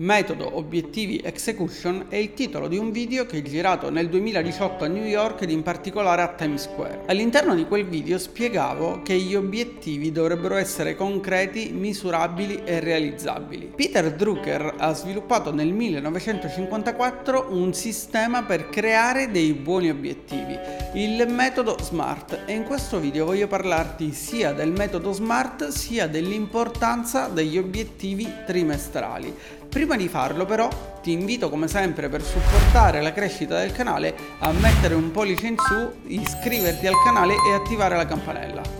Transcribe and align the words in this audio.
Metodo 0.00 0.56
Obiettivi 0.56 1.20
Execution 1.24 2.04
è 2.08 2.14
il 2.14 2.32
titolo 2.32 2.68
di 2.68 2.78
un 2.78 2.92
video 2.92 3.26
che 3.26 3.38
è 3.38 3.42
girato 3.42 3.90
nel 3.90 4.08
2018 4.08 4.84
a 4.84 4.86
New 4.86 5.02
York 5.02 5.42
ed 5.42 5.50
in 5.50 5.64
particolare 5.64 6.22
a 6.22 6.28
Times 6.28 6.70
Square. 6.70 7.00
All'interno 7.06 7.56
di 7.56 7.64
quel 7.64 7.84
video 7.84 8.16
spiegavo 8.16 9.02
che 9.02 9.16
gli 9.16 9.34
obiettivi 9.34 10.12
dovrebbero 10.12 10.54
essere 10.54 10.94
concreti, 10.94 11.72
misurabili 11.72 12.62
e 12.62 12.78
realizzabili. 12.78 13.72
Peter 13.74 14.14
Drucker 14.14 14.76
ha 14.78 14.94
sviluppato 14.94 15.52
nel 15.52 15.72
1954 15.72 17.48
un 17.50 17.74
sistema 17.74 18.44
per 18.44 18.68
creare 18.68 19.32
dei 19.32 19.52
buoni 19.52 19.90
obiettivi, 19.90 20.56
il 20.94 21.26
metodo 21.28 21.76
SMART 21.76 22.44
e 22.46 22.52
in 22.52 22.62
questo 22.62 23.00
video 23.00 23.24
voglio 23.24 23.48
parlarti 23.48 24.12
sia 24.12 24.52
del 24.52 24.70
metodo 24.70 25.12
SMART 25.12 25.70
sia 25.70 26.06
dell'importanza 26.06 27.26
degli 27.26 27.58
obiettivi 27.58 28.32
trimestrali. 28.46 29.34
Prima 29.68 29.96
di 29.96 30.08
farlo 30.08 30.46
però 30.46 30.68
ti 31.02 31.12
invito 31.12 31.50
come 31.50 31.68
sempre 31.68 32.08
per 32.08 32.22
supportare 32.22 33.02
la 33.02 33.12
crescita 33.12 33.58
del 33.58 33.70
canale 33.72 34.14
a 34.38 34.50
mettere 34.50 34.94
un 34.94 35.10
pollice 35.10 35.46
in 35.46 35.56
su, 35.58 36.08
iscriverti 36.08 36.86
al 36.86 36.94
canale 37.04 37.34
e 37.34 37.52
attivare 37.52 37.94
la 37.94 38.06
campanella. 38.06 38.77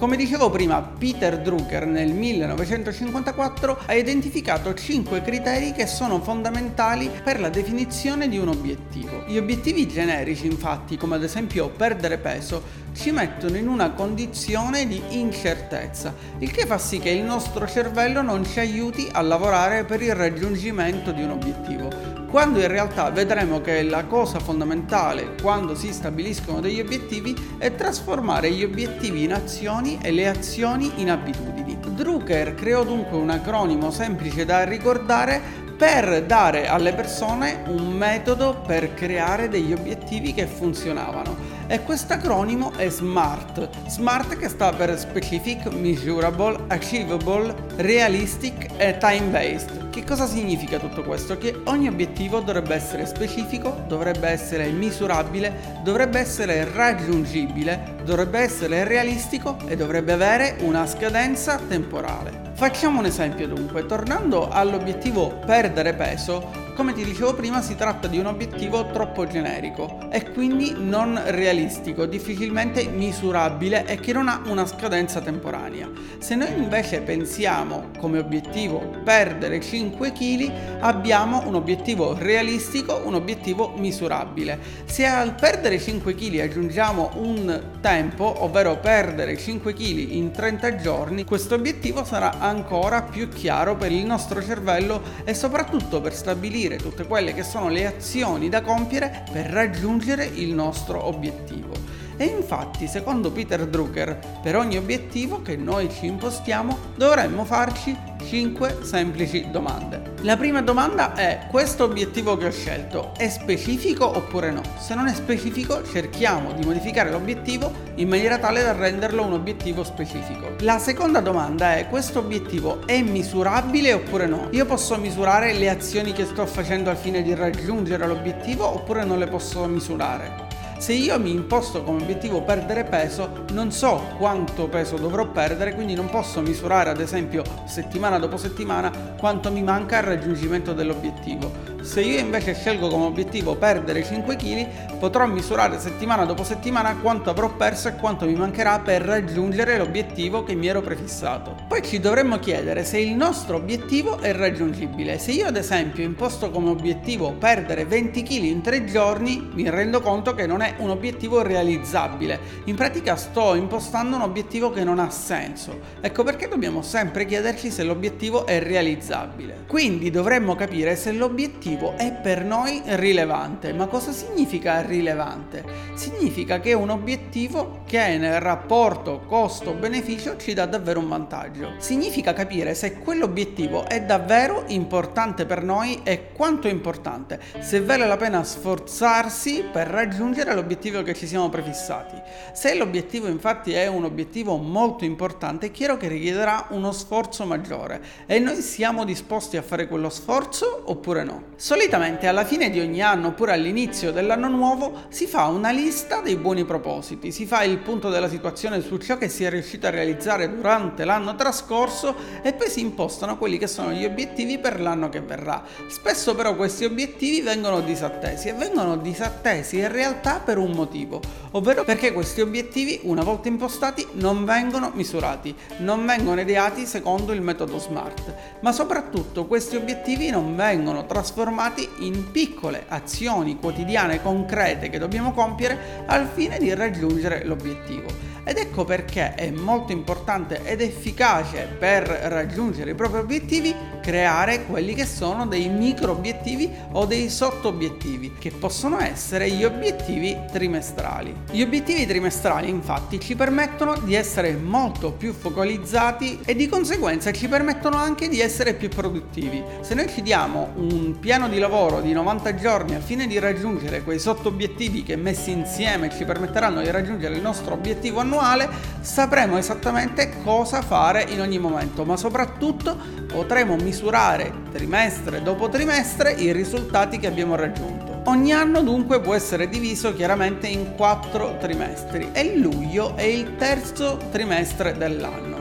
Come 0.00 0.16
dicevo 0.16 0.48
prima, 0.48 0.80
Peter 0.80 1.42
Drucker 1.42 1.84
nel 1.84 2.10
1954 2.10 3.80
ha 3.84 3.92
identificato 3.92 4.72
5 4.72 5.20
criteri 5.20 5.72
che 5.72 5.86
sono 5.86 6.22
fondamentali 6.22 7.10
per 7.22 7.38
la 7.38 7.50
definizione 7.50 8.26
di 8.26 8.38
un 8.38 8.48
obiettivo. 8.48 9.24
Gli 9.26 9.36
obiettivi 9.36 9.86
generici, 9.86 10.46
infatti, 10.46 10.96
come 10.96 11.16
ad 11.16 11.22
esempio 11.22 11.68
perdere 11.68 12.16
peso, 12.16 12.62
ci 12.94 13.10
mettono 13.10 13.58
in 13.58 13.68
una 13.68 13.90
condizione 13.90 14.86
di 14.86 15.02
incertezza, 15.10 16.14
il 16.38 16.50
che 16.50 16.64
fa 16.64 16.78
sì 16.78 16.98
che 16.98 17.10
il 17.10 17.22
nostro 17.22 17.68
cervello 17.68 18.22
non 18.22 18.46
ci 18.46 18.58
aiuti 18.58 19.06
a 19.12 19.20
lavorare 19.20 19.84
per 19.84 20.00
il 20.00 20.14
raggiungimento 20.14 21.12
di 21.12 21.22
un 21.22 21.32
obiettivo 21.32 22.19
quando 22.30 22.60
in 22.60 22.68
realtà 22.68 23.10
vedremo 23.10 23.60
che 23.60 23.82
la 23.82 24.04
cosa 24.04 24.38
fondamentale 24.38 25.34
quando 25.42 25.74
si 25.74 25.92
stabiliscono 25.92 26.60
degli 26.60 26.78
obiettivi 26.78 27.56
è 27.58 27.74
trasformare 27.74 28.52
gli 28.52 28.62
obiettivi 28.62 29.24
in 29.24 29.32
azioni 29.32 29.98
e 30.00 30.12
le 30.12 30.28
azioni 30.28 30.92
in 30.96 31.10
abitudini. 31.10 31.78
Drucker 31.80 32.54
creò 32.54 32.84
dunque 32.84 33.18
un 33.18 33.30
acronimo 33.30 33.90
semplice 33.90 34.44
da 34.44 34.64
ricordare 34.64 35.68
per 35.76 36.24
dare 36.24 36.68
alle 36.68 36.94
persone 36.94 37.62
un 37.66 37.90
metodo 37.92 38.62
per 38.66 38.94
creare 38.94 39.48
degli 39.48 39.72
obiettivi 39.72 40.32
che 40.32 40.46
funzionavano 40.46 41.36
e 41.66 41.82
questo 41.82 42.12
acronimo 42.12 42.72
è 42.76 42.88
SMART. 42.88 43.68
SMART 43.86 44.36
che 44.36 44.48
sta 44.48 44.72
per 44.72 44.98
Specific, 44.98 45.66
Measurable, 45.72 46.64
Achievable, 46.68 47.54
Realistic 47.76 48.68
e 48.76 48.96
Time 48.98 49.26
Based. 49.26 49.79
Che 50.00 50.06
cosa 50.06 50.26
significa 50.26 50.78
tutto 50.78 51.02
questo? 51.02 51.36
Che 51.36 51.60
ogni 51.64 51.86
obiettivo 51.86 52.40
dovrebbe 52.40 52.74
essere 52.74 53.04
specifico, 53.04 53.84
dovrebbe 53.86 54.28
essere 54.28 54.70
misurabile, 54.70 55.78
dovrebbe 55.84 56.18
essere 56.18 56.66
raggiungibile, 56.72 57.96
dovrebbe 58.02 58.38
essere 58.38 58.84
realistico 58.84 59.58
e 59.66 59.76
dovrebbe 59.76 60.12
avere 60.12 60.56
una 60.60 60.86
scadenza 60.86 61.60
temporale. 61.68 62.48
Facciamo 62.54 63.00
un 63.00 63.04
esempio 63.04 63.46
dunque, 63.46 63.84
tornando 63.84 64.48
all'obiettivo 64.48 65.38
perdere 65.44 65.92
peso, 65.92 66.69
come 66.80 66.94
ti 66.94 67.04
dicevo 67.04 67.34
prima 67.34 67.60
si 67.60 67.76
tratta 67.76 68.08
di 68.08 68.18
un 68.18 68.24
obiettivo 68.24 68.86
troppo 68.86 69.26
generico 69.26 70.08
e 70.10 70.30
quindi 70.30 70.74
non 70.78 71.20
realistico, 71.26 72.06
difficilmente 72.06 72.88
misurabile 72.88 73.84
e 73.84 74.00
che 74.00 74.14
non 74.14 74.28
ha 74.28 74.40
una 74.46 74.64
scadenza 74.64 75.20
temporanea. 75.20 75.90
Se 76.16 76.34
noi 76.36 76.54
invece 76.56 77.02
pensiamo 77.02 77.90
come 77.98 78.18
obiettivo 78.18 78.78
perdere 79.04 79.60
5 79.60 80.12
kg, 80.12 80.52
abbiamo 80.80 81.46
un 81.46 81.56
obiettivo 81.56 82.16
realistico, 82.18 83.02
un 83.04 83.12
obiettivo 83.12 83.74
misurabile. 83.76 84.58
Se 84.86 85.04
al 85.04 85.34
perdere 85.34 85.78
5 85.78 86.14
kg 86.14 86.38
aggiungiamo 86.38 87.10
un 87.16 87.62
tempo, 87.82 88.42
ovvero 88.42 88.78
perdere 88.78 89.36
5 89.36 89.74
kg 89.74 90.12
in 90.12 90.30
30 90.30 90.76
giorni, 90.76 91.24
questo 91.24 91.56
obiettivo 91.56 92.04
sarà 92.04 92.38
ancora 92.38 93.02
più 93.02 93.28
chiaro 93.28 93.76
per 93.76 93.92
il 93.92 94.06
nostro 94.06 94.42
cervello 94.42 95.02
e 95.24 95.34
soprattutto 95.34 96.00
per 96.00 96.14
stabilire 96.14 96.68
definire 96.70 96.76
tutte 96.76 97.06
quelle 97.06 97.34
che 97.34 97.42
sono 97.42 97.68
le 97.68 97.86
azioni 97.86 98.48
da 98.48 98.60
compiere 98.62 99.24
per 99.32 99.46
raggiungere 99.46 100.24
il 100.24 100.54
nostro 100.54 101.04
obiettivo. 101.06 101.69
E 102.20 102.26
infatti, 102.26 102.86
secondo 102.86 103.30
Peter 103.30 103.66
Drucker, 103.66 104.18
per 104.42 104.54
ogni 104.54 104.76
obiettivo 104.76 105.40
che 105.40 105.56
noi 105.56 105.88
ci 105.88 106.04
impostiamo 106.04 106.76
dovremmo 106.94 107.46
farci 107.46 107.96
5 108.22 108.80
semplici 108.82 109.50
domande. 109.50 110.16
La 110.20 110.36
prima 110.36 110.60
domanda 110.60 111.14
è: 111.14 111.46
questo 111.48 111.84
obiettivo 111.84 112.36
che 112.36 112.48
ho 112.48 112.50
scelto 112.50 113.12
è 113.16 113.26
specifico 113.30 114.04
oppure 114.04 114.50
no? 114.50 114.60
Se 114.78 114.94
non 114.94 115.06
è 115.06 115.14
specifico, 115.14 115.82
cerchiamo 115.82 116.52
di 116.52 116.62
modificare 116.62 117.10
l'obiettivo 117.10 117.72
in 117.94 118.08
maniera 118.08 118.36
tale 118.36 118.62
da 118.62 118.72
renderlo 118.72 119.24
un 119.24 119.32
obiettivo 119.32 119.82
specifico. 119.82 120.56
La 120.58 120.78
seconda 120.78 121.20
domanda 121.20 121.76
è: 121.76 121.88
questo 121.88 122.18
obiettivo 122.18 122.86
è 122.86 123.00
misurabile 123.00 123.94
oppure 123.94 124.26
no? 124.26 124.48
Io 124.50 124.66
posso 124.66 124.98
misurare 124.98 125.54
le 125.54 125.70
azioni 125.70 126.12
che 126.12 126.26
sto 126.26 126.44
facendo 126.44 126.90
al 126.90 126.98
fine 126.98 127.22
di 127.22 127.32
raggiungere 127.34 128.06
l'obiettivo 128.06 128.66
oppure 128.66 129.06
non 129.06 129.18
le 129.18 129.26
posso 129.26 129.64
misurare? 129.64 130.49
Se 130.80 130.94
io 130.94 131.20
mi 131.20 131.30
imposto 131.30 131.82
come 131.82 132.00
obiettivo 132.00 132.40
perdere 132.40 132.84
peso, 132.84 133.44
non 133.50 133.70
so 133.70 134.02
quanto 134.16 134.66
peso 134.66 134.96
dovrò 134.96 135.26
perdere, 135.26 135.74
quindi 135.74 135.92
non 135.92 136.08
posso 136.08 136.40
misurare 136.40 136.88
ad 136.88 137.00
esempio 137.00 137.44
settimana 137.66 138.18
dopo 138.18 138.38
settimana 138.38 138.90
quanto 139.18 139.52
mi 139.52 139.62
manca 139.62 139.98
al 139.98 140.04
raggiungimento 140.04 140.72
dell'obiettivo. 140.72 141.52
Se 141.82 142.00
io 142.00 142.18
invece 142.18 142.54
scelgo 142.54 142.88
come 142.88 143.04
obiettivo 143.04 143.56
perdere 143.56 144.02
5 144.02 144.36
kg, 144.36 144.89
potrò 145.00 145.26
misurare 145.26 145.80
settimana 145.80 146.26
dopo 146.26 146.44
settimana 146.44 146.94
quanto 146.96 147.30
avrò 147.30 147.48
perso 147.56 147.88
e 147.88 147.96
quanto 147.96 148.26
mi 148.26 148.34
mancherà 148.34 148.80
per 148.80 149.02
raggiungere 149.02 149.78
l'obiettivo 149.78 150.44
che 150.44 150.54
mi 150.54 150.66
ero 150.68 150.82
prefissato. 150.82 151.56
Poi 151.66 151.82
ci 151.82 151.98
dovremmo 151.98 152.38
chiedere 152.38 152.84
se 152.84 152.98
il 152.98 153.14
nostro 153.14 153.56
obiettivo 153.56 154.18
è 154.18 154.32
raggiungibile. 154.32 155.18
Se 155.18 155.32
io 155.32 155.46
ad 155.46 155.56
esempio 155.56 156.04
imposto 156.04 156.50
come 156.50 156.68
obiettivo 156.68 157.32
perdere 157.32 157.86
20 157.86 158.22
kg 158.22 158.42
in 158.42 158.60
3 158.60 158.84
giorni, 158.84 159.48
mi 159.54 159.68
rendo 159.70 160.02
conto 160.02 160.34
che 160.34 160.46
non 160.46 160.60
è 160.60 160.74
un 160.76 160.90
obiettivo 160.90 161.42
realizzabile. 161.42 162.38
In 162.64 162.76
pratica 162.76 163.16
sto 163.16 163.54
impostando 163.54 164.16
un 164.16 164.22
obiettivo 164.22 164.70
che 164.70 164.84
non 164.84 164.98
ha 164.98 165.08
senso. 165.10 165.78
Ecco 166.00 166.22
perché 166.22 166.46
dobbiamo 166.46 166.82
sempre 166.82 167.24
chiederci 167.24 167.70
se 167.70 167.82
l'obiettivo 167.82 168.44
è 168.46 168.60
realizzabile. 168.62 169.64
Quindi 169.66 170.10
dovremmo 170.10 170.54
capire 170.54 170.94
se 170.94 171.12
l'obiettivo 171.12 171.28
obiettivo 171.30 171.96
è 171.96 172.12
per 172.12 172.44
noi 172.44 172.82
rilevante. 172.84 173.72
Ma 173.72 173.86
cosa 173.86 174.12
significa 174.12 174.80
rilevante? 174.90 175.64
Significa 175.94 176.60
che 176.60 176.70
è 176.70 176.74
un 176.74 176.90
obiettivo 176.90 177.80
che 177.86 178.18
nel 178.18 178.40
rapporto 178.40 179.22
costo-beneficio 179.26 180.36
ci 180.36 180.52
dà 180.52 180.66
davvero 180.66 181.00
un 181.00 181.08
vantaggio. 181.08 181.74
Significa 181.78 182.32
capire 182.32 182.74
se 182.74 182.98
quell'obiettivo 182.98 183.88
è 183.88 184.02
davvero 184.02 184.64
importante 184.66 185.46
per 185.46 185.62
noi 185.62 186.00
e 186.02 186.32
quanto 186.32 186.68
è 186.68 186.70
importante, 186.70 187.40
se 187.60 187.80
vale 187.80 188.06
la 188.06 188.16
pena 188.16 188.44
sforzarsi 188.44 189.64
per 189.72 189.86
raggiungere 189.86 190.54
l'obiettivo 190.54 191.02
che 191.02 191.14
ci 191.14 191.26
siamo 191.26 191.48
prefissati. 191.48 192.20
Se 192.52 192.74
l'obiettivo 192.74 193.28
infatti 193.28 193.72
è 193.72 193.86
un 193.86 194.04
obiettivo 194.04 194.56
molto 194.56 195.04
importante, 195.04 195.66
è 195.66 195.70
chiaro 195.70 195.96
che 195.96 196.08
richiederà 196.08 196.66
uno 196.70 196.92
sforzo 196.92 197.44
maggiore 197.46 198.00
e 198.26 198.38
noi 198.38 198.56
siamo 198.56 199.04
disposti 199.04 199.56
a 199.56 199.62
fare 199.62 199.86
quello 199.86 200.10
sforzo 200.10 200.82
oppure 200.86 201.22
no. 201.24 201.42
Solitamente 201.56 202.26
alla 202.26 202.44
fine 202.44 202.70
di 202.70 202.80
ogni 202.80 203.02
anno 203.02 203.28
oppure 203.28 203.52
all'inizio 203.52 204.12
dell'anno 204.12 204.48
nuovo 204.48 204.79
si 205.08 205.26
fa 205.26 205.46
una 205.46 205.70
lista 205.70 206.20
dei 206.20 206.36
buoni 206.36 206.64
propositi, 206.64 207.32
si 207.32 207.44
fa 207.44 207.62
il 207.62 207.78
punto 207.78 208.08
della 208.08 208.28
situazione 208.28 208.80
su 208.80 208.96
ciò 208.98 209.18
che 209.18 209.28
si 209.28 209.44
è 209.44 209.50
riuscito 209.50 209.86
a 209.86 209.90
realizzare 209.90 210.54
durante 210.54 211.04
l'anno 211.04 211.34
trascorso 211.34 212.14
e 212.42 212.52
poi 212.52 212.70
si 212.70 212.80
impostano 212.80 213.36
quelli 213.36 213.58
che 213.58 213.66
sono 213.66 213.92
gli 213.92 214.04
obiettivi 214.04 214.58
per 214.58 214.80
l'anno 214.80 215.08
che 215.08 215.20
verrà. 215.20 215.62
Spesso 215.88 216.34
però 216.34 216.56
questi 216.56 216.84
obiettivi 216.84 217.40
vengono 217.40 217.80
disattesi 217.80 218.48
e 218.48 218.54
vengono 218.54 218.96
disattesi 218.96 219.78
in 219.78 219.90
realtà 219.90 220.40
per 220.40 220.56
un 220.58 220.70
motivo, 220.70 221.20
ovvero 221.52 221.84
perché 221.84 222.12
questi 222.12 222.40
obiettivi 222.40 223.00
una 223.02 223.22
volta 223.22 223.48
impostati 223.48 224.06
non 224.12 224.44
vengono 224.44 224.92
misurati, 224.94 225.54
non 225.78 226.06
vengono 226.06 226.40
ideati 226.40 226.86
secondo 226.86 227.32
il 227.32 227.42
metodo 227.42 227.78
SMART, 227.78 228.34
ma 228.60 228.72
soprattutto 228.72 229.46
questi 229.46 229.76
obiettivi 229.76 230.30
non 230.30 230.56
vengono 230.56 231.06
trasformati 231.06 231.88
in 231.98 232.30
piccole 232.30 232.84
azioni 232.88 233.58
quotidiane 233.58 234.22
concrete 234.22 234.68
che 234.78 234.98
dobbiamo 234.98 235.32
compiere 235.32 236.04
al 236.06 236.28
fine 236.32 236.58
di 236.58 236.72
raggiungere 236.74 237.44
l'obiettivo. 237.44 238.29
Ed 238.44 238.56
ecco 238.56 238.84
perché 238.84 239.34
è 239.34 239.50
molto 239.50 239.92
importante 239.92 240.62
ed 240.64 240.80
efficace 240.80 241.68
per 241.78 242.02
raggiungere 242.04 242.92
i 242.92 242.94
propri 242.94 243.18
obiettivi 243.20 243.74
creare 244.00 244.64
quelli 244.64 244.94
che 244.94 245.06
sono 245.06 245.46
dei 245.46 245.68
micro 245.68 246.12
obiettivi 246.12 246.70
o 246.92 247.04
dei 247.04 247.28
sotto 247.28 247.68
obiettivi 247.68 248.34
che 248.38 248.50
possono 248.50 249.00
essere 249.00 249.50
gli 249.50 249.64
obiettivi 249.64 250.36
trimestrali. 250.50 251.34
Gli 251.50 251.62
obiettivi 251.62 252.06
trimestrali 252.06 252.68
infatti 252.68 253.20
ci 253.20 253.36
permettono 253.36 253.96
di 253.98 254.14
essere 254.14 254.54
molto 254.54 255.12
più 255.12 255.32
focalizzati 255.32 256.40
e 256.44 256.54
di 256.54 256.66
conseguenza 256.66 257.32
ci 257.32 257.48
permettono 257.48 257.96
anche 257.96 258.28
di 258.28 258.40
essere 258.40 258.74
più 258.74 258.88
produttivi. 258.88 259.62
Se 259.80 259.94
noi 259.94 260.08
ci 260.08 260.22
diamo 260.22 260.72
un 260.76 261.18
piano 261.20 261.48
di 261.48 261.58
lavoro 261.58 262.00
di 262.00 262.12
90 262.12 262.54
giorni 262.54 262.94
al 262.94 263.02
fine 263.02 263.26
di 263.26 263.38
raggiungere 263.38 264.02
quei 264.02 264.18
sotto 264.18 264.48
obiettivi 264.48 265.02
che 265.02 265.16
messi 265.16 265.50
insieme 265.50 266.10
ci 266.10 266.24
permetteranno 266.24 266.80
di 266.80 266.90
raggiungere 266.90 267.34
il 267.34 267.42
nostro 267.42 267.74
obiettivo 267.74 268.20
annuale, 268.30 268.68
sapremo 269.00 269.58
esattamente 269.58 270.30
cosa 270.44 270.80
fare 270.80 271.26
in 271.28 271.40
ogni 271.40 271.58
momento, 271.58 272.04
ma 272.04 272.16
soprattutto 272.16 272.96
potremo 273.26 273.74
misurare 273.74 274.52
trimestre 274.72 275.42
dopo 275.42 275.68
trimestre 275.68 276.32
i 276.32 276.52
risultati 276.52 277.18
che 277.18 277.26
abbiamo 277.26 277.56
raggiunto. 277.56 278.22
Ogni 278.26 278.52
anno 278.52 278.82
dunque 278.82 279.20
può 279.20 279.34
essere 279.34 279.68
diviso 279.68 280.14
chiaramente 280.14 280.68
in 280.68 280.94
quattro 280.94 281.56
trimestri 281.58 282.30
e 282.32 282.56
luglio 282.56 283.16
è 283.16 283.22
il 283.22 283.56
terzo 283.56 284.18
trimestre 284.30 284.96
dell'anno. 284.96 285.59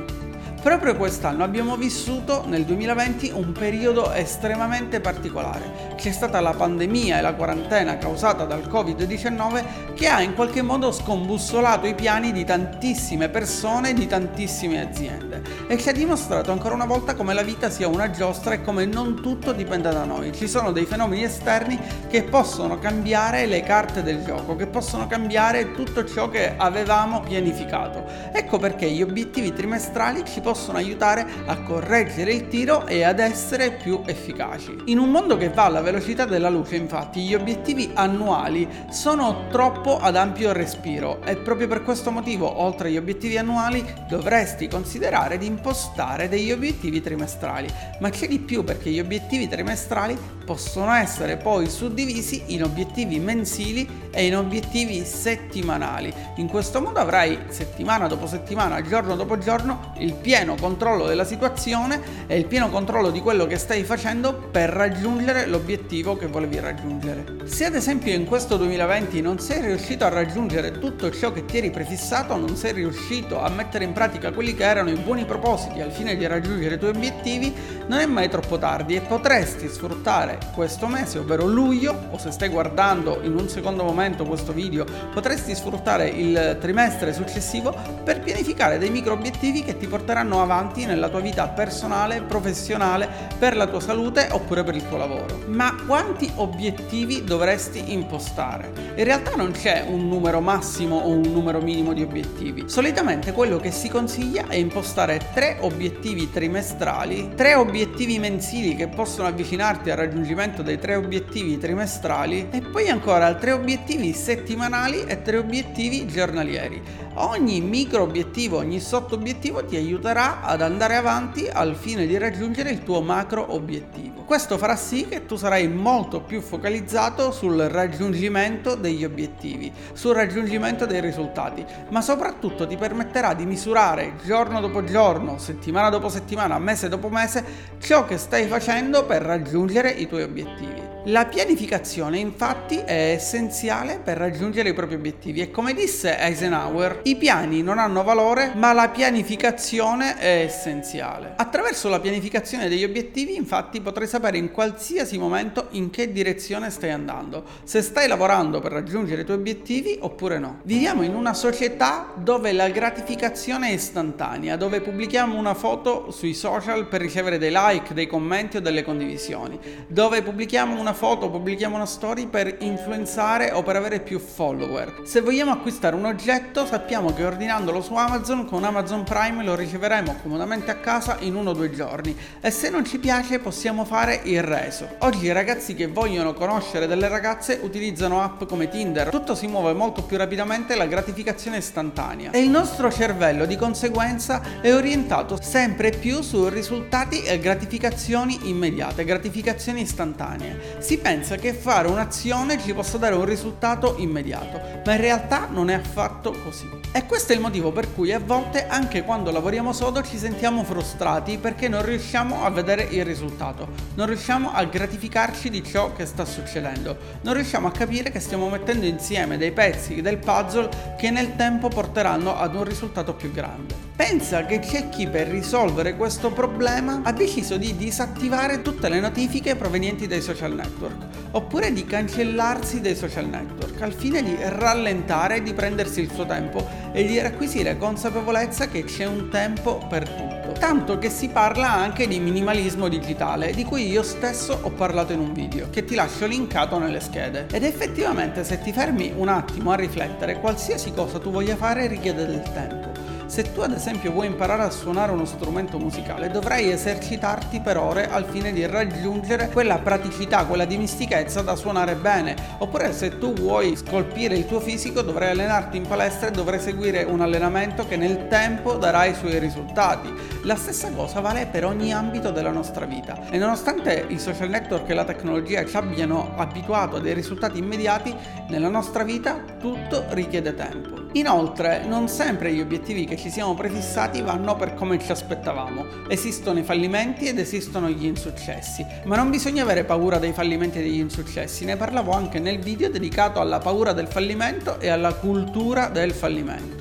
Proprio 0.61 0.97
quest'anno 0.97 1.45
abbiamo 1.45 1.77
vissuto 1.77 2.44
nel 2.45 2.65
2020 2.65 3.31
un 3.33 3.53
periodo 3.53 4.11
estremamente 4.11 5.00
particolare. 5.00 5.94
C'è 5.95 6.11
stata 6.11 6.41
la 6.41 6.51
pandemia 6.51 7.17
e 7.17 7.21
la 7.21 7.33
quarantena 7.33 7.97
causata 7.97 8.44
dal 8.44 8.67
Covid-19 8.69 9.94
che 9.94 10.07
ha 10.07 10.21
in 10.21 10.33
qualche 10.33 10.61
modo 10.61 10.91
scombussolato 10.91 11.88
i 11.88 11.95
piani 11.95 12.33
di 12.33 12.44
tantissime 12.44 13.29
persone 13.29 13.91
e 13.91 13.94
di 13.94 14.06
tantissime 14.06 14.81
aziende 14.81 15.41
e 15.67 15.77
ci 15.77 15.88
ha 15.88 15.94
dimostrato 15.94 16.51
ancora 16.51 16.75
una 16.75 16.85
volta 16.85 17.15
come 17.15 17.33
la 17.33 17.41
vita 17.41 17.69
sia 17.69 17.88
una 17.88 18.09
giostra 18.09 18.53
e 18.53 18.62
come 18.62 18.85
non 18.85 19.21
tutto 19.21 19.53
dipenda 19.53 19.94
da 19.94 20.03
noi. 20.03 20.33
Ci 20.33 20.47
sono 20.50 20.73
dei 20.73 20.85
fenomeni 20.85 21.23
esterni 21.23 21.79
che 22.09 22.23
possono 22.23 22.79
cambiare 22.79 23.45
le 23.45 23.63
carte 23.63 24.03
del 24.03 24.25
gioco, 24.25 24.57
che 24.57 24.67
possono 24.67 25.07
cambiare 25.07 25.71
tutto 25.71 26.05
ciò 26.05 26.27
che 26.27 26.53
avevamo 26.57 27.21
pianificato. 27.21 28.03
Ecco 28.33 28.57
perché 28.57 28.89
gli 28.89 29.01
obiettivi 29.01 29.53
trimestrali 29.53 30.25
ci 30.25 30.41
possono 30.41 30.47
possono 30.50 30.80
aiutare 30.80 31.28
a 31.46 31.62
correggere 31.62 32.34
il 32.34 32.48
tiro 32.48 32.88
e 32.88 33.04
ad 33.04 33.19
essere 33.19 33.74
più 33.74 34.01
efficaci. 34.04 34.75
In 34.86 34.98
un 34.98 35.12
mondo 35.12 35.38
che 35.38 35.50
va 35.50 35.66
alla 35.66 35.81
velocità 35.81 36.25
della 36.25 36.50
luce, 36.50 36.75
infatti, 36.75 37.22
gli 37.22 37.36
obiettivi 37.36 37.92
annuali 37.94 38.68
sono 38.90 39.46
troppo 39.51 40.00
ad 40.00 40.16
ampio 40.16 40.51
respiro 40.51 41.22
e 41.24 41.38
proprio 41.38 41.68
per 41.68 41.84
questo 41.84 42.10
motivo, 42.10 42.62
oltre 42.62 42.88
agli 42.88 42.98
obiettivi 42.98 43.38
annuali, 43.38 43.86
dovresti 44.07 44.68
considerare 44.68 45.38
di 45.38 45.46
impostare 45.46 46.28
degli 46.28 46.51
obiettivi 46.51 47.00
trimestrali. 47.00 47.68
Ma 48.00 48.10
c'è 48.10 48.28
di 48.28 48.40
più 48.40 48.63
perché 48.63 48.90
gli 48.90 49.00
obiettivi 49.00 49.48
trimestrali 49.48 50.18
possono 50.50 50.92
essere 50.94 51.38
poi 51.38 51.69
suddivisi 51.69 52.46
in 52.48 52.63
obiettivi 52.63 53.19
mensili 53.19 53.88
e 54.10 54.25
in 54.25 54.36
obiettivi 54.36 55.06
settimanali. 55.06 56.12
In 56.38 56.48
questo 56.48 56.81
modo 56.81 56.98
avrai 56.98 57.38
settimana 57.50 58.07
dopo 58.07 58.25
settimana, 58.25 58.81
giorno 58.81 59.16
dopo 59.16 59.38
giorno, 59.38 59.94
il 60.00 60.16
pieno 60.16 60.38
pieno 60.39 60.56
controllo 60.56 61.06
della 61.06 61.25
situazione 61.25 62.00
e 62.25 62.38
il 62.38 62.45
pieno 62.45 62.69
controllo 62.69 63.09
di 63.09 63.19
quello 63.19 63.45
che 63.45 63.57
stai 63.57 63.83
facendo 63.83 64.33
per 64.33 64.69
raggiungere 64.69 65.45
l'obiettivo 65.47 66.15
che 66.15 66.27
volevi 66.27 66.62
raggiungere. 66.62 67.25
Se 67.44 67.65
ad 67.65 67.75
esempio 67.75 68.13
in 68.13 68.25
questo 68.25 68.56
2020 68.56 69.19
non 69.19 69.39
sei 69.39 69.59
riuscito 69.59 70.06
a 70.06 70.07
raggiungere 70.07 70.80
tutto 70.80 71.12
ciò 71.12 71.33
che 71.33 71.44
ti 71.44 71.57
eri 71.57 71.71
prefissato, 71.71 72.38
non 72.38 72.56
sei 72.56 72.71
riuscito 72.71 73.41
a 73.41 73.50
mettere 73.50 73.83
in 73.83 73.91
pratica 73.91 74.31
quelli 74.31 74.56
che 74.56 74.63
erano 74.63 74.91
i 74.91 74.95
buoni 74.95 75.25
propositi 75.25 75.81
al 75.81 75.91
fine 75.91 76.15
di 76.15 76.25
raggiungere 76.25 76.75
i 76.75 76.80
tuoi 76.80 76.91
obiettivi, 76.91 77.53
non 77.88 78.00
è 78.00 78.06
mai 78.06 78.30
troppo 78.30 78.57
tardi 78.57 78.95
e 78.95 79.01
potresti 79.01 79.68
sfruttare 79.68 80.38
questo 80.53 80.88
mese, 80.88 81.18
ovvero 81.18 81.45
luglio, 81.47 82.07
o 82.12 82.18
se 82.18 82.31
stai 82.31 82.47
guardando 82.47 83.19
in 83.24 83.36
un 83.36 83.50
secondo 83.50 83.83
momento 83.83 84.24
questo 84.24 84.53
video, 84.53 84.86
potresti 85.13 85.53
sfruttare 85.53 86.07
il 86.07 86.57
trimestre 86.62 87.12
successivo 87.12 87.75
per 88.06 88.21
pianificare 88.21 88.77
dei 88.77 88.89
micro 88.89 89.13
obiettivi 89.13 89.63
che 89.63 89.75
ti 89.75 89.88
porteranno 89.88 90.28
porteranno 90.29 90.41
avanti 90.41 90.85
nella 90.85 91.09
tua 91.09 91.19
vita 91.19 91.47
personale, 91.47 92.21
professionale, 92.21 93.09
per 93.37 93.55
la 93.57 93.65
tua 93.65 93.79
salute 93.79 94.27
oppure 94.31 94.63
per 94.63 94.75
il 94.75 94.87
tuo 94.87 94.97
lavoro. 94.97 95.43
Ma 95.47 95.75
quanti 95.85 96.29
obiettivi 96.35 97.23
dovresti 97.23 97.91
impostare? 97.91 98.71
In 98.95 99.03
realtà 99.03 99.31
non 99.35 99.51
c'è 99.51 99.85
un 99.87 100.07
numero 100.07 100.39
massimo 100.39 100.97
o 100.97 101.09
un 101.09 101.31
numero 101.31 101.59
minimo 101.59 101.93
di 101.93 102.03
obiettivi. 102.03 102.65
Solitamente 102.67 103.31
quello 103.31 103.57
che 103.57 103.71
si 103.71 103.89
consiglia 103.89 104.45
è 104.47 104.55
impostare 104.55 105.19
tre 105.33 105.57
obiettivi 105.61 106.29
trimestrali, 106.29 107.31
tre 107.35 107.55
obiettivi 107.55 108.19
mensili 108.19 108.75
che 108.75 108.87
possono 108.87 109.27
avvicinarti 109.27 109.89
al 109.89 109.97
raggiungimento 109.97 110.61
dei 110.61 110.77
tre 110.77 110.95
obiettivi 110.95 111.57
trimestrali 111.57 112.49
e 112.51 112.61
poi 112.61 112.89
ancora 112.89 113.33
tre 113.35 113.51
obiettivi 113.51 114.13
settimanali 114.13 115.03
e 115.05 115.21
tre 115.21 115.37
obiettivi 115.37 116.05
giornalieri. 116.05 117.07
Ogni 117.21 117.60
micro 117.60 118.04
obiettivo, 118.04 118.60
ogni 118.60 118.80
sotto 118.80 119.16
obiettivo 119.16 119.66
ti 119.66 119.75
aiuterà 119.75 120.42
ad 120.42 120.62
andare 120.62 120.95
avanti 120.95 121.50
al 121.51 121.75
fine 121.75 122.07
di 122.07 122.18
raggiungere 122.18 122.69
il 122.69 122.83
tuo 122.83 123.01
macro 123.01 123.54
obiettivo. 123.54 124.24
Questo 124.24 124.57
farà 124.57 124.77
sì 124.77 125.06
che 125.06 125.25
tu 125.25 125.36
sarai 125.36 125.68
molto 125.68 126.21
più 126.21 126.39
focalizzato 126.39 127.33
sul 127.33 127.57
raggiungimento 127.57 128.75
degli 128.75 129.04
obiettivi, 129.04 129.69
sul 129.92 130.16
raggiungimento 130.16 130.86
dei 130.86 131.01
risultati, 131.01 131.66
ma 131.89 132.00
soprattutto 132.00 132.66
ti 132.66 132.77
permetterà 132.77 133.33
di 133.33 133.45
misurare 133.45 134.13
giorno 134.24 134.62
dopo 134.62 134.86
giorno, 134.86 135.38
settimana 135.39 135.89
dopo 135.89 136.07
settimana, 136.07 136.57
mese 136.57 136.88
dopo 136.88 137.10
mese 137.10 137.44
ciò 137.80 138.06
che 138.06 138.18
stai 138.18 138.48
facendo 138.48 139.06
per 139.06 139.24
raggiungere 139.24 139.89
i 139.89 140.07
tuoi 140.07 140.22
obiettivi. 140.22 140.88
La 141.06 141.28
pianificazione 141.28 142.19
infatti 142.19 142.75
è 142.75 143.13
essenziale 143.13 144.01
per 144.04 144.18
raggiungere 144.18 144.69
i 144.69 144.74
propri 144.74 144.96
obiettivi 144.96 145.40
e 145.40 145.50
come 145.50 145.74
disse 145.74 146.19
Eisenhower, 146.19 147.00
i 147.04 147.16
piani 147.16 147.63
non 147.63 147.80
hanno 147.80 148.04
valore 148.04 148.51
ma 148.56 148.74
la 148.74 148.90
pianificazione 148.90 150.18
è 150.18 150.42
essenziale. 150.42 151.36
Attraverso 151.38 151.88
la 151.88 152.01
pianificazione 152.01 152.68
degli 152.68 152.84
obiettivi 152.84 153.36
infatti 153.36 153.80
potrai 153.80 154.07
sapere 154.07 154.38
in 154.38 154.51
qualsiasi 154.51 155.18
momento 155.18 155.68
in 155.72 155.90
che 155.90 156.12
direzione 156.12 156.69
stai 156.69 156.92
andando, 156.92 157.46
se 157.63 157.81
stai 157.81 158.10
lavorando 158.10 158.60
per 158.60 158.74
raggiungere 158.74 159.22
i 159.22 159.25
tuoi 159.25 159.38
obiettivi 159.38 159.98
oppure 160.01 160.38
no. 160.38 160.60
Viviamo 160.63 161.04
in 161.04 161.16
una 161.16 161.34
società 161.34 162.12
dove 162.16 162.51
la 162.51 162.68
gratificazione 162.68 163.69
è 163.69 163.72
istantanea, 163.72 164.57
dove 164.57 164.81
pubblichiamo 164.81 165.38
una 165.38 165.54
foto 165.54 166.12
sui 166.12 166.34
social 166.34 166.88
per 166.88 167.00
ricevere 167.00 167.38
dei 167.38 167.54
like, 167.54 167.94
dei 167.94 168.06
commenti 168.06 168.57
o 168.57 168.62
delle 168.62 168.84
condivisioni, 168.84 169.57
dove 169.88 170.22
pubblichiamo 170.22 170.78
una 170.78 170.88
una 170.89 170.97
foto, 170.97 171.30
pubblichiamo 171.30 171.75
una 171.75 171.86
story 171.86 172.25
per 172.25 172.57
influenzare 172.62 173.51
o 173.51 173.62
per 173.62 173.75
avere 173.75 174.00
più 174.00 174.18
follower. 174.18 175.01
Se 175.03 175.21
vogliamo 175.21 175.51
acquistare 175.51 175.95
un 175.95 176.06
oggetto, 176.06 176.65
sappiamo 176.65 177.13
che 177.13 177.24
ordinandolo 177.24 177.80
su 177.80 177.94
Amazon 177.94 178.45
con 178.45 178.63
Amazon 178.63 179.03
Prime 179.03 179.43
lo 179.43 179.53
riceveremo 179.53 180.15
comodamente 180.24 180.72
a 180.72 180.77
casa 180.77 181.17
in 181.19 181.36
uno 181.36 181.51
o 181.51 181.53
due 181.53 181.69
giorni 181.69 182.17
e 182.41 182.50
se 182.50 182.72
non 182.72 182.86
ci 182.86 182.98
piace 182.98 183.38
possiamo 183.38 183.86
fare 183.86 184.22
il 184.24 184.41
reso. 184.41 184.88
Oggi 185.00 185.25
i 185.25 185.31
ragazzi 185.31 185.75
che 185.75 185.86
vogliono 185.86 186.34
conoscere 186.34 186.88
delle 186.88 187.08
ragazze 187.08 187.60
utilizzano 187.62 188.24
app 188.24 188.46
come 188.46 188.67
Tinder. 188.67 189.10
Tutto 189.10 189.36
si 189.36 189.46
muove 189.46 189.74
molto 189.74 190.01
più 190.01 190.17
rapidamente, 190.17 190.75
la 190.75 190.88
gratificazione 190.88 191.58
istantanea 191.58 192.31
e 192.31 192.39
il 192.39 192.50
nostro 192.50 192.91
cervello 192.91 193.46
di 193.46 193.55
conseguenza 193.58 194.41
è 194.60 194.74
orientato 194.74 195.39
sempre 195.39 195.91
più 195.91 196.24
su 196.24 196.48
risultati 196.48 197.22
e 197.22 197.38
gratificazioni 197.38 198.50
immediate, 198.50 199.03
gratificazioni 199.03 199.81
istantanee 199.81 200.77
si 200.79 200.98
pensa 200.98 201.36
che 201.36 201.53
fare 201.53 201.88
un'azione 201.88 202.59
ci 202.59 202.74
possa 202.74 202.98
dare 202.98 203.15
un 203.15 203.25
risultato 203.25 203.95
immediato, 203.98 204.81
ma 204.86 204.93
in 204.93 205.01
realtà 205.01 205.48
non 205.51 205.69
è 205.69 205.74
affatto 205.74 206.31
così. 206.43 206.67
E 206.91 207.05
questo 207.05 207.33
è 207.33 207.36
il 207.36 207.41
motivo 207.41 207.71
per 207.71 207.93
cui 207.93 208.12
a 208.13 208.19
volte 208.19 208.67
anche 208.67 209.03
quando 209.03 209.29
lavoriamo 209.29 209.74
sodo 209.74 210.01
ci 210.01 210.17
sentiamo 210.17 210.63
frustrati 210.63 211.38
perché 211.38 211.67
non 211.67 211.83
riusciamo 211.83 212.43
a 212.43 212.50
vedere 212.50 212.83
il 212.83 213.05
risultato, 213.05 213.67
non 213.95 214.07
riusciamo 214.07 214.51
a 214.51 214.63
gratificarci 214.63 215.50
di 215.50 215.63
ciò 215.63 215.93
che 215.93 216.05
sta 216.05 216.25
succedendo, 216.25 216.98
non 217.21 217.33
riusciamo 217.36 217.67
a 217.67 217.71
capire 217.71 218.09
che 218.09 218.19
stiamo 218.19 218.50
mettendo 218.50 218.86
insieme 218.86 219.38
dei 219.38 219.51
pezzi 219.51 220.01
del 220.01 220.17
puzzle 220.17 220.95
che 220.98 221.12
nel 221.12 221.36
tempo 221.36 221.67
porteranno 221.67 222.36
ad 222.36 222.55
un 222.55 222.63
risultato 222.63 223.13
più 223.13 223.31
grande. 223.31 223.88
Pensa 224.00 224.46
che 224.46 224.60
c'è 224.60 224.88
chi 224.88 225.10
per 225.10 225.27
risolvere 225.27 225.98
questo 225.98 226.32
problema 226.32 227.01
ha 227.03 227.12
deciso 227.12 227.58
di 227.58 227.75
disattivare 227.75 228.62
tutte 228.62 228.88
le 228.88 229.01
notifiche 229.01 229.58
provenienti 229.58 230.08
dai 230.08 230.22
social 230.22 230.53
network 230.56 230.96
oppure 231.32 231.74
di 231.74 231.84
cancellarsi 231.84 232.79
dai 232.79 232.96
social 232.96 233.27
network 233.27 233.82
al 233.82 233.91
fine 233.91 234.24
di 234.24 234.38
rallentare 234.39 235.36
e 235.36 235.44
di 235.44 235.53
prendersi 235.53 236.00
il 236.00 236.10
suo 236.13 236.25
tempo 236.25 236.65
e 236.94 237.03
di 237.03 237.20
acquisire 237.20 237.77
consapevolezza 237.77 238.70
che 238.70 238.86
c'è 238.86 239.03
un 239.03 239.27
tempo 239.27 239.86
per 239.89 240.08
tutto. 240.08 240.58
Tanto 240.58 240.98
che 240.98 241.10
si 241.10 241.27
parla 241.27 241.70
anche 241.70 242.08
di 242.08 242.22
minimalismo 242.22 242.88
digitale, 242.88 243.51
di 243.51 243.65
cui 243.65 243.89
io 243.89 244.01
stesso 244.01 244.60
ho 244.62 244.70
parlato 244.70 245.12
in 245.12 245.20
un 245.20 245.34
video, 245.34 245.70
che 245.70 245.84
ti 245.84 245.96
lascio 245.96 246.25
linkato 246.25 246.79
nelle 246.79 247.01
schede. 247.01 247.48
Ed 247.51 247.63
effettivamente 247.63 248.46
se 248.46 248.62
ti 248.62 248.72
fermi 248.72 249.12
un 249.13 249.27
attimo 249.27 249.72
a 249.72 249.75
riflettere, 249.75 250.39
qualsiasi 250.39 250.94
cosa 250.94 251.20
tu 251.20 251.32
voglia 251.32 251.58
fare 251.58 251.86
richiede 251.88 252.25
del 252.25 252.41
tempo. 252.53 252.99
Se 253.29 253.53
tu 253.53 253.62
ad 253.62 253.74
esempio 253.74 254.12
vuoi 254.12 254.25
imparare 254.25 254.63
a 254.63 254.71
suonare 254.71 255.12
uno 255.12 255.24
strumento 255.24 255.77
musicale, 255.77 256.31
dovrai 256.31 256.71
esercitarti 256.71 257.59
per 257.59 257.77
ore 257.77 258.09
al 258.09 258.25
fine 258.25 258.51
di 258.51 258.65
raggiungere 258.65 259.50
quella 259.50 259.77
praticità, 259.77 260.45
quella 260.45 260.65
dimistichezza 260.65 261.43
da 261.43 261.55
suonare 261.55 261.93
bene. 261.93 262.36
Oppure 262.57 262.91
se 262.91 263.19
tu 263.19 263.33
vuoi 263.33 263.75
scolpire 263.75 264.36
il 264.36 264.48
tuo 264.48 264.59
fisico, 264.59 265.03
dovrai 265.03 265.29
allenarti 265.29 265.77
in 265.77 265.86
palestra 265.86 266.29
e 266.29 266.31
dovrai 266.31 266.59
seguire 266.59 267.03
un 267.03 267.21
allenamento 267.21 267.88
che 267.88 267.98
nel 267.98 268.27
tempo 268.29 268.74
darà 268.77 269.05
i 269.05 269.13
suoi 269.13 269.38
risultati. 269.38 270.12
La 270.45 270.55
stessa 270.55 270.89
cosa 270.89 271.19
vale 271.19 271.45
per 271.45 271.65
ogni 271.65 271.93
ambito 271.93 272.31
della 272.31 272.51
nostra 272.51 272.88
vita. 272.88 273.29
E 273.29 273.38
nonostante 273.38 274.05
i 274.07 274.17
social 274.17 274.50
network 274.50 274.89
e 274.89 274.95
la 274.95 275.05
tecnologia 275.05 275.63
ci 275.65 275.77
abbiano 275.77 276.33
abituato 276.36 276.95
a 276.95 277.00
dei 277.00 277.13
risultati 277.13 277.59
immediati, 277.59 278.12
nella 278.48 278.69
nostra 278.69 279.03
vita 279.03 279.39
tutto 279.59 280.05
richiede 280.09 280.55
tempo. 280.55 280.99
Inoltre, 281.13 281.86
non 281.86 282.08
sempre 282.08 282.54
gli 282.54 282.60
obiettivi 282.60 283.06
che 283.06 283.18
ci 283.18 283.32
siamo 283.32 283.56
prefissati 283.56 284.22
vanno 284.22 284.56
per 284.56 284.75
come 284.75 285.00
ci 285.00 285.12
aspettavamo. 285.12 286.08
Esistono 286.08 286.60
i 286.60 286.63
fallimenti 286.63 287.25
ed 287.25 287.39
esistono 287.39 287.89
gli 287.89 288.06
insuccessi, 288.06 288.86
ma 289.06 289.16
non 289.16 289.32
bisogna 289.32 289.63
avere 289.63 289.86
paura 289.86 290.20
dei 290.20 290.34
fallimenti 290.34 290.78
e 290.78 290.84
degli 290.84 291.00
insuccessi. 291.00 291.66
Ne 291.66 291.78
parlavo 291.78 292.12
anche 292.12 292.38
nel 292.38 292.60
video 292.60 292.92
dedicato 292.92 293.39
alla 293.39 293.58
paura 293.58 293.92
del 293.92 294.08
fallimento 294.08 294.80
e 294.80 294.89
alla 294.89 295.16
cultura 295.16 295.88
del 295.88 296.12
fallimento. 296.12 296.78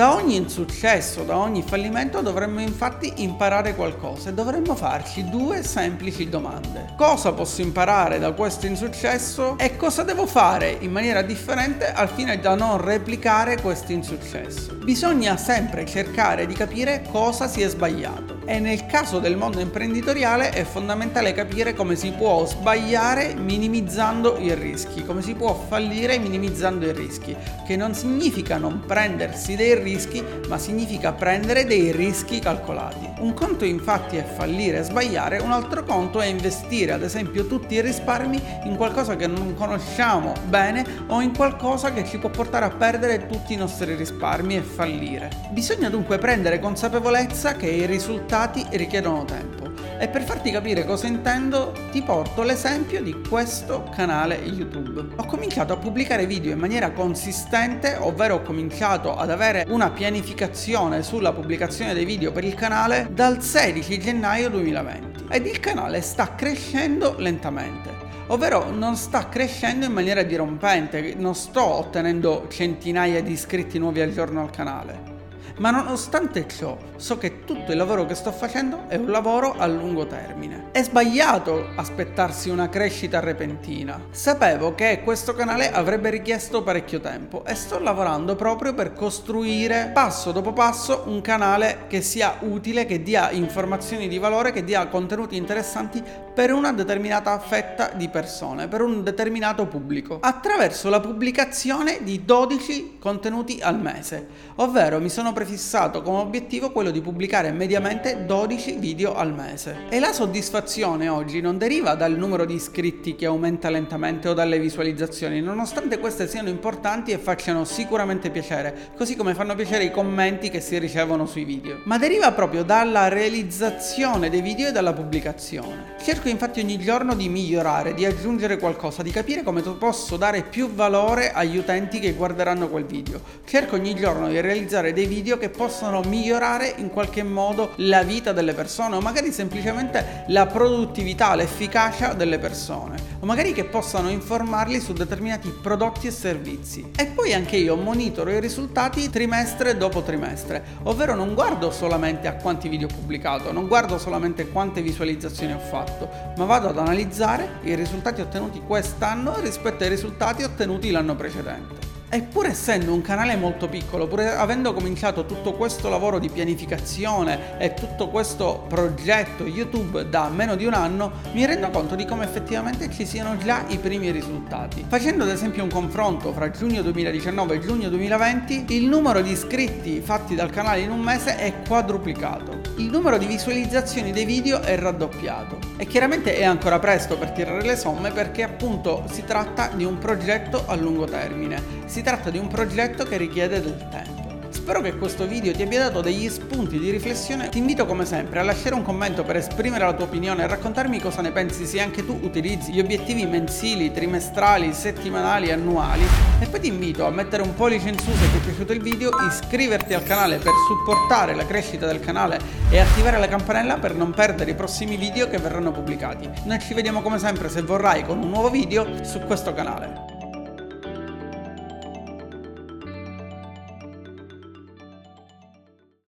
Da 0.00 0.14
ogni 0.14 0.36
insuccesso, 0.36 1.24
da 1.24 1.36
ogni 1.36 1.62
fallimento 1.62 2.22
dovremmo 2.22 2.62
infatti 2.62 3.12
imparare 3.16 3.74
qualcosa 3.74 4.30
e 4.30 4.32
dovremmo 4.32 4.74
farci 4.74 5.28
due 5.28 5.62
semplici 5.62 6.26
domande. 6.26 6.94
Cosa 6.96 7.34
posso 7.34 7.60
imparare 7.60 8.18
da 8.18 8.32
questo 8.32 8.64
insuccesso 8.64 9.58
e 9.58 9.76
cosa 9.76 10.02
devo 10.02 10.26
fare 10.26 10.74
in 10.80 10.90
maniera 10.90 11.20
differente 11.20 11.92
al 11.92 12.08
fine 12.08 12.40
da 12.40 12.54
non 12.54 12.82
replicare 12.82 13.60
questo 13.60 13.92
insuccesso? 13.92 14.72
Bisogna 14.76 15.36
sempre 15.36 15.84
cercare 15.84 16.46
di 16.46 16.54
capire 16.54 17.04
cosa 17.10 17.46
si 17.46 17.60
è 17.60 17.68
sbagliato 17.68 18.39
e 18.50 18.58
nel 18.58 18.84
caso 18.84 19.20
del 19.20 19.36
mondo 19.36 19.60
imprenditoriale 19.60 20.50
è 20.50 20.64
fondamentale 20.64 21.32
capire 21.32 21.72
come 21.72 21.94
si 21.94 22.10
può 22.10 22.44
sbagliare 22.44 23.34
minimizzando 23.36 24.38
i 24.38 24.52
rischi, 24.56 25.04
come 25.04 25.22
si 25.22 25.34
può 25.34 25.54
fallire 25.54 26.18
minimizzando 26.18 26.84
i 26.84 26.92
rischi, 26.92 27.36
che 27.64 27.76
non 27.76 27.94
significa 27.94 28.58
non 28.58 28.82
prendersi 28.84 29.54
dei 29.54 29.80
rischi 29.80 30.24
ma 30.48 30.58
significa 30.58 31.12
prendere 31.12 31.64
dei 31.64 31.92
rischi 31.92 32.40
calcolati. 32.40 33.08
Un 33.20 33.34
conto 33.34 33.64
infatti 33.64 34.16
è 34.16 34.24
fallire 34.24 34.80
e 34.80 34.82
sbagliare, 34.82 35.38
un 35.38 35.52
altro 35.52 35.84
conto 35.84 36.20
è 36.20 36.26
investire 36.26 36.90
ad 36.90 37.04
esempio 37.04 37.46
tutti 37.46 37.74
i 37.74 37.80
risparmi 37.80 38.42
in 38.64 38.74
qualcosa 38.74 39.14
che 39.14 39.28
non 39.28 39.54
conosciamo 39.54 40.32
bene 40.48 40.84
o 41.06 41.20
in 41.20 41.36
qualcosa 41.36 41.92
che 41.92 42.04
ci 42.04 42.18
può 42.18 42.30
portare 42.30 42.64
a 42.64 42.70
perdere 42.70 43.28
tutti 43.28 43.52
i 43.52 43.56
nostri 43.56 43.94
risparmi 43.94 44.56
e 44.56 44.62
fallire. 44.62 45.30
Bisogna 45.50 45.88
dunque 45.88 46.18
prendere 46.18 46.58
consapevolezza 46.58 47.54
che 47.54 47.68
i 47.68 47.86
risultati 47.86 48.38
richiedono 48.70 49.24
tempo 49.24 49.70
e 49.98 50.08
per 50.08 50.22
farti 50.22 50.50
capire 50.50 50.86
cosa 50.86 51.06
intendo 51.06 51.74
ti 51.90 52.00
porto 52.00 52.42
l'esempio 52.42 53.02
di 53.02 53.20
questo 53.28 53.82
canale 53.94 54.36
YouTube. 54.36 55.14
Ho 55.16 55.26
cominciato 55.26 55.74
a 55.74 55.76
pubblicare 55.76 56.24
video 56.24 56.52
in 56.52 56.58
maniera 56.58 56.90
consistente, 56.92 57.96
ovvero 58.00 58.36
ho 58.36 58.42
cominciato 58.42 59.14
ad 59.14 59.30
avere 59.30 59.66
una 59.68 59.90
pianificazione 59.90 61.02
sulla 61.02 61.32
pubblicazione 61.32 61.92
dei 61.92 62.06
video 62.06 62.32
per 62.32 62.44
il 62.44 62.54
canale 62.54 63.08
dal 63.12 63.42
16 63.42 63.98
gennaio 63.98 64.48
2020 64.48 65.26
ed 65.28 65.46
il 65.46 65.60
canale 65.60 66.00
sta 66.00 66.34
crescendo 66.34 67.16
lentamente 67.18 68.08
ovvero 68.28 68.70
non 68.70 68.96
sta 68.96 69.28
crescendo 69.28 69.86
in 69.86 69.92
maniera 69.92 70.22
dirompente, 70.22 71.14
non 71.16 71.34
sto 71.34 71.64
ottenendo 71.64 72.46
centinaia 72.48 73.20
di 73.22 73.32
iscritti 73.32 73.76
nuovi 73.78 74.00
al 74.00 74.12
giorno 74.12 74.40
al 74.40 74.50
canale. 74.50 75.09
Ma 75.58 75.70
nonostante 75.70 76.46
ciò, 76.48 76.76
so 76.96 77.18
che 77.18 77.44
tutto 77.44 77.72
il 77.72 77.76
lavoro 77.76 78.06
che 78.06 78.14
sto 78.14 78.32
facendo 78.32 78.84
è 78.88 78.96
un 78.96 79.10
lavoro 79.10 79.54
a 79.56 79.66
lungo 79.66 80.06
termine. 80.06 80.68
È 80.72 80.82
sbagliato 80.82 81.68
aspettarsi 81.76 82.48
una 82.48 82.68
crescita 82.68 83.20
repentina. 83.20 84.00
Sapevo 84.10 84.74
che 84.74 85.02
questo 85.04 85.34
canale 85.34 85.70
avrebbe 85.70 86.10
richiesto 86.10 86.62
parecchio 86.62 87.00
tempo 87.00 87.44
e 87.44 87.54
sto 87.54 87.78
lavorando 87.78 88.36
proprio 88.36 88.74
per 88.74 88.92
costruire 88.92 89.90
passo 89.92 90.32
dopo 90.32 90.52
passo 90.52 91.04
un 91.06 91.20
canale 91.20 91.84
che 91.88 92.00
sia 92.00 92.36
utile, 92.40 92.86
che 92.86 93.02
dia 93.02 93.30
informazioni 93.30 94.08
di 94.08 94.18
valore, 94.18 94.52
che 94.52 94.64
dia 94.64 94.86
contenuti 94.88 95.36
interessanti 95.36 96.02
per 96.32 96.52
una 96.52 96.72
determinata 96.72 97.38
fetta 97.38 97.90
di 97.94 98.08
persone, 98.08 98.68
per 98.68 98.80
un 98.80 99.02
determinato 99.02 99.66
pubblico, 99.66 100.18
attraverso 100.20 100.88
la 100.88 101.00
pubblicazione 101.00 101.98
di 102.02 102.24
12 102.24 102.96
contenuti 102.98 103.60
al 103.60 103.78
mese, 103.78 104.26
ovvero 104.56 105.00
mi 105.00 105.08
sono 105.08 105.29
prefissato 105.32 105.58
fissato 105.70 106.02
come 106.02 106.18
obiettivo 106.18 106.70
quello 106.70 106.90
di 106.90 107.00
pubblicare 107.00 107.52
mediamente 107.52 108.24
12 108.24 108.76
video 108.78 109.14
al 109.14 109.32
mese. 109.32 109.86
E 109.88 110.00
la 110.00 110.12
soddisfazione 110.12 111.08
oggi 111.08 111.40
non 111.40 111.58
deriva 111.58 111.94
dal 111.94 112.16
numero 112.16 112.44
di 112.44 112.54
iscritti 112.54 113.14
che 113.14 113.26
aumenta 113.26 113.70
lentamente 113.70 114.28
o 114.28 114.34
dalle 114.34 114.58
visualizzazioni, 114.58 115.40
nonostante 115.40 115.98
queste 115.98 116.26
siano 116.26 116.48
importanti 116.48 117.12
e 117.12 117.18
facciano 117.18 117.64
sicuramente 117.64 118.30
piacere, 118.30 118.90
così 118.96 119.16
come 119.16 119.34
fanno 119.34 119.54
piacere 119.54 119.84
i 119.84 119.90
commenti 119.90 120.50
che 120.50 120.60
si 120.60 120.78
ricevono 120.78 121.26
sui 121.26 121.44
video, 121.44 121.80
ma 121.84 121.98
deriva 121.98 122.32
proprio 122.32 122.62
dalla 122.62 123.08
realizzazione 123.08 124.30
dei 124.30 124.40
video 124.40 124.68
e 124.68 124.72
dalla 124.72 124.92
pubblicazione. 124.92 125.96
Cerco 126.02 126.28
infatti 126.28 126.60
ogni 126.60 126.78
giorno 126.78 127.14
di 127.14 127.28
migliorare, 127.28 127.94
di 127.94 128.04
aggiungere 128.04 128.58
qualcosa, 128.58 129.02
di 129.02 129.10
capire 129.10 129.42
come 129.42 129.60
posso 129.62 130.16
dare 130.16 130.42
più 130.42 130.72
valore 130.72 131.32
agli 131.32 131.56
utenti 131.56 132.00
che 132.00 132.12
guarderanno 132.12 132.68
quel 132.68 132.84
video. 132.84 133.20
Cerco 133.44 133.76
ogni 133.76 133.94
giorno 133.94 134.28
di 134.28 134.40
realizzare 134.40 134.92
dei 134.92 135.06
video 135.06 135.19
che 135.22 135.50
possono 135.50 136.00
migliorare 136.00 136.74
in 136.78 136.90
qualche 136.90 137.22
modo 137.22 137.72
la 137.76 138.02
vita 138.02 138.32
delle 138.32 138.54
persone 138.54 138.96
o 138.96 139.00
magari 139.00 139.32
semplicemente 139.32 140.24
la 140.28 140.46
produttività, 140.46 141.34
l'efficacia 141.34 142.14
delle 142.14 142.38
persone 142.38 143.10
o 143.20 143.26
magari 143.26 143.52
che 143.52 143.64
possano 143.64 144.08
informarli 144.08 144.80
su 144.80 144.92
determinati 144.92 145.50
prodotti 145.50 146.06
e 146.06 146.10
servizi. 146.10 146.90
E 146.96 147.06
poi 147.06 147.34
anche 147.34 147.56
io 147.56 147.76
monitoro 147.76 148.30
i 148.30 148.40
risultati 148.40 149.10
trimestre 149.10 149.76
dopo 149.76 150.02
trimestre, 150.02 150.64
ovvero 150.84 151.14
non 151.14 151.34
guardo 151.34 151.70
solamente 151.70 152.26
a 152.26 152.34
quanti 152.34 152.68
video 152.68 152.88
ho 152.88 152.94
pubblicato, 152.94 153.52
non 153.52 153.68
guardo 153.68 153.98
solamente 153.98 154.48
quante 154.48 154.80
visualizzazioni 154.80 155.52
ho 155.52 155.58
fatto, 155.58 156.08
ma 156.36 156.44
vado 156.44 156.68
ad 156.68 156.78
analizzare 156.78 157.58
i 157.64 157.74
risultati 157.74 158.22
ottenuti 158.22 158.62
quest'anno 158.66 159.38
rispetto 159.40 159.84
ai 159.84 159.90
risultati 159.90 160.42
ottenuti 160.42 160.90
l'anno 160.90 161.14
precedente. 161.14 161.89
E 162.12 162.22
pur 162.22 162.46
essendo 162.46 162.92
un 162.92 163.02
canale 163.02 163.36
molto 163.36 163.68
piccolo, 163.68 164.08
pur 164.08 164.18
avendo 164.18 164.74
cominciato 164.74 165.24
tutto 165.26 165.52
questo 165.52 165.88
lavoro 165.88 166.18
di 166.18 166.28
pianificazione 166.28 167.56
e 167.56 167.72
tutto 167.72 168.08
questo 168.08 168.64
progetto 168.68 169.46
YouTube 169.46 170.08
da 170.08 170.28
meno 170.28 170.56
di 170.56 170.64
un 170.64 170.74
anno, 170.74 171.12
mi 171.34 171.46
rendo 171.46 171.70
conto 171.70 171.94
di 171.94 172.04
come 172.04 172.24
effettivamente 172.24 172.90
ci 172.90 173.06
siano 173.06 173.36
già 173.36 173.62
i 173.68 173.78
primi 173.78 174.10
risultati. 174.10 174.84
Facendo 174.88 175.22
ad 175.22 175.30
esempio 175.30 175.62
un 175.62 175.70
confronto 175.70 176.32
fra 176.32 176.50
giugno 176.50 176.82
2019 176.82 177.54
e 177.54 177.60
giugno 177.60 177.88
2020, 177.88 178.64
il 178.70 178.88
numero 178.88 179.20
di 179.20 179.30
iscritti 179.30 180.00
fatti 180.00 180.34
dal 180.34 180.50
canale 180.50 180.80
in 180.80 180.90
un 180.90 181.00
mese 181.00 181.36
è 181.36 181.62
quadruplicato. 181.64 182.59
Il 182.80 182.90
numero 182.90 183.18
di 183.18 183.26
visualizzazioni 183.26 184.10
dei 184.10 184.24
video 184.24 184.62
è 184.62 184.74
raddoppiato. 184.78 185.58
E 185.76 185.84
chiaramente 185.84 186.34
è 186.34 186.44
ancora 186.44 186.78
presto 186.78 187.18
per 187.18 187.30
tirare 187.32 187.60
le 187.60 187.76
somme 187.76 188.10
perché 188.10 188.42
appunto 188.42 189.04
si 189.10 189.22
tratta 189.22 189.68
di 189.74 189.84
un 189.84 189.98
progetto 189.98 190.64
a 190.66 190.76
lungo 190.76 191.04
termine. 191.04 191.62
Si 191.84 192.00
tratta 192.00 192.30
di 192.30 192.38
un 192.38 192.48
progetto 192.48 193.04
che 193.04 193.18
richiede 193.18 193.60
del 193.60 193.86
tempo. 193.90 194.19
Spero 194.60 194.82
che 194.82 194.94
questo 194.98 195.26
video 195.26 195.54
ti 195.54 195.62
abbia 195.62 195.84
dato 195.84 196.02
degli 196.02 196.28
spunti 196.28 196.78
di 196.78 196.90
riflessione. 196.90 197.48
Ti 197.48 197.56
invito 197.56 197.86
come 197.86 198.04
sempre 198.04 198.40
a 198.40 198.42
lasciare 198.42 198.74
un 198.74 198.82
commento 198.82 199.24
per 199.24 199.36
esprimere 199.36 199.86
la 199.86 199.94
tua 199.94 200.04
opinione 200.04 200.42
e 200.42 200.46
raccontarmi 200.46 201.00
cosa 201.00 201.22
ne 201.22 201.32
pensi 201.32 201.64
se 201.64 201.80
anche 201.80 202.04
tu 202.04 202.20
utilizzi 202.22 202.70
gli 202.70 202.78
obiettivi 202.78 203.24
mensili, 203.24 203.90
trimestrali, 203.90 204.74
settimanali, 204.74 205.50
annuali. 205.50 206.04
E 206.40 206.46
poi 206.46 206.60
ti 206.60 206.68
invito 206.68 207.06
a 207.06 207.10
mettere 207.10 207.42
un 207.42 207.54
pollice 207.54 207.88
in 207.88 207.98
su 207.98 208.10
se 208.12 208.30
ti 208.30 208.36
è 208.36 208.40
piaciuto 208.40 208.74
il 208.74 208.82
video, 208.82 209.10
iscriverti 209.26 209.94
al 209.94 210.02
canale 210.02 210.36
per 210.36 210.52
supportare 210.68 211.34
la 211.34 211.46
crescita 211.46 211.86
del 211.86 211.98
canale 211.98 212.38
e 212.68 212.78
attivare 212.78 213.18
la 213.18 213.28
campanella 213.28 213.78
per 213.78 213.94
non 213.94 214.12
perdere 214.12 214.50
i 214.50 214.54
prossimi 214.54 214.96
video 214.96 215.26
che 215.26 215.38
verranno 215.38 215.72
pubblicati. 215.72 216.28
Noi 216.44 216.60
ci 216.60 216.74
vediamo 216.74 217.00
come 217.00 217.18
sempre 217.18 217.48
se 217.48 217.62
vorrai 217.62 218.04
con 218.04 218.18
un 218.18 218.28
nuovo 218.28 218.50
video 218.50 219.02
su 219.04 219.20
questo 219.20 219.54
canale. 219.54 220.09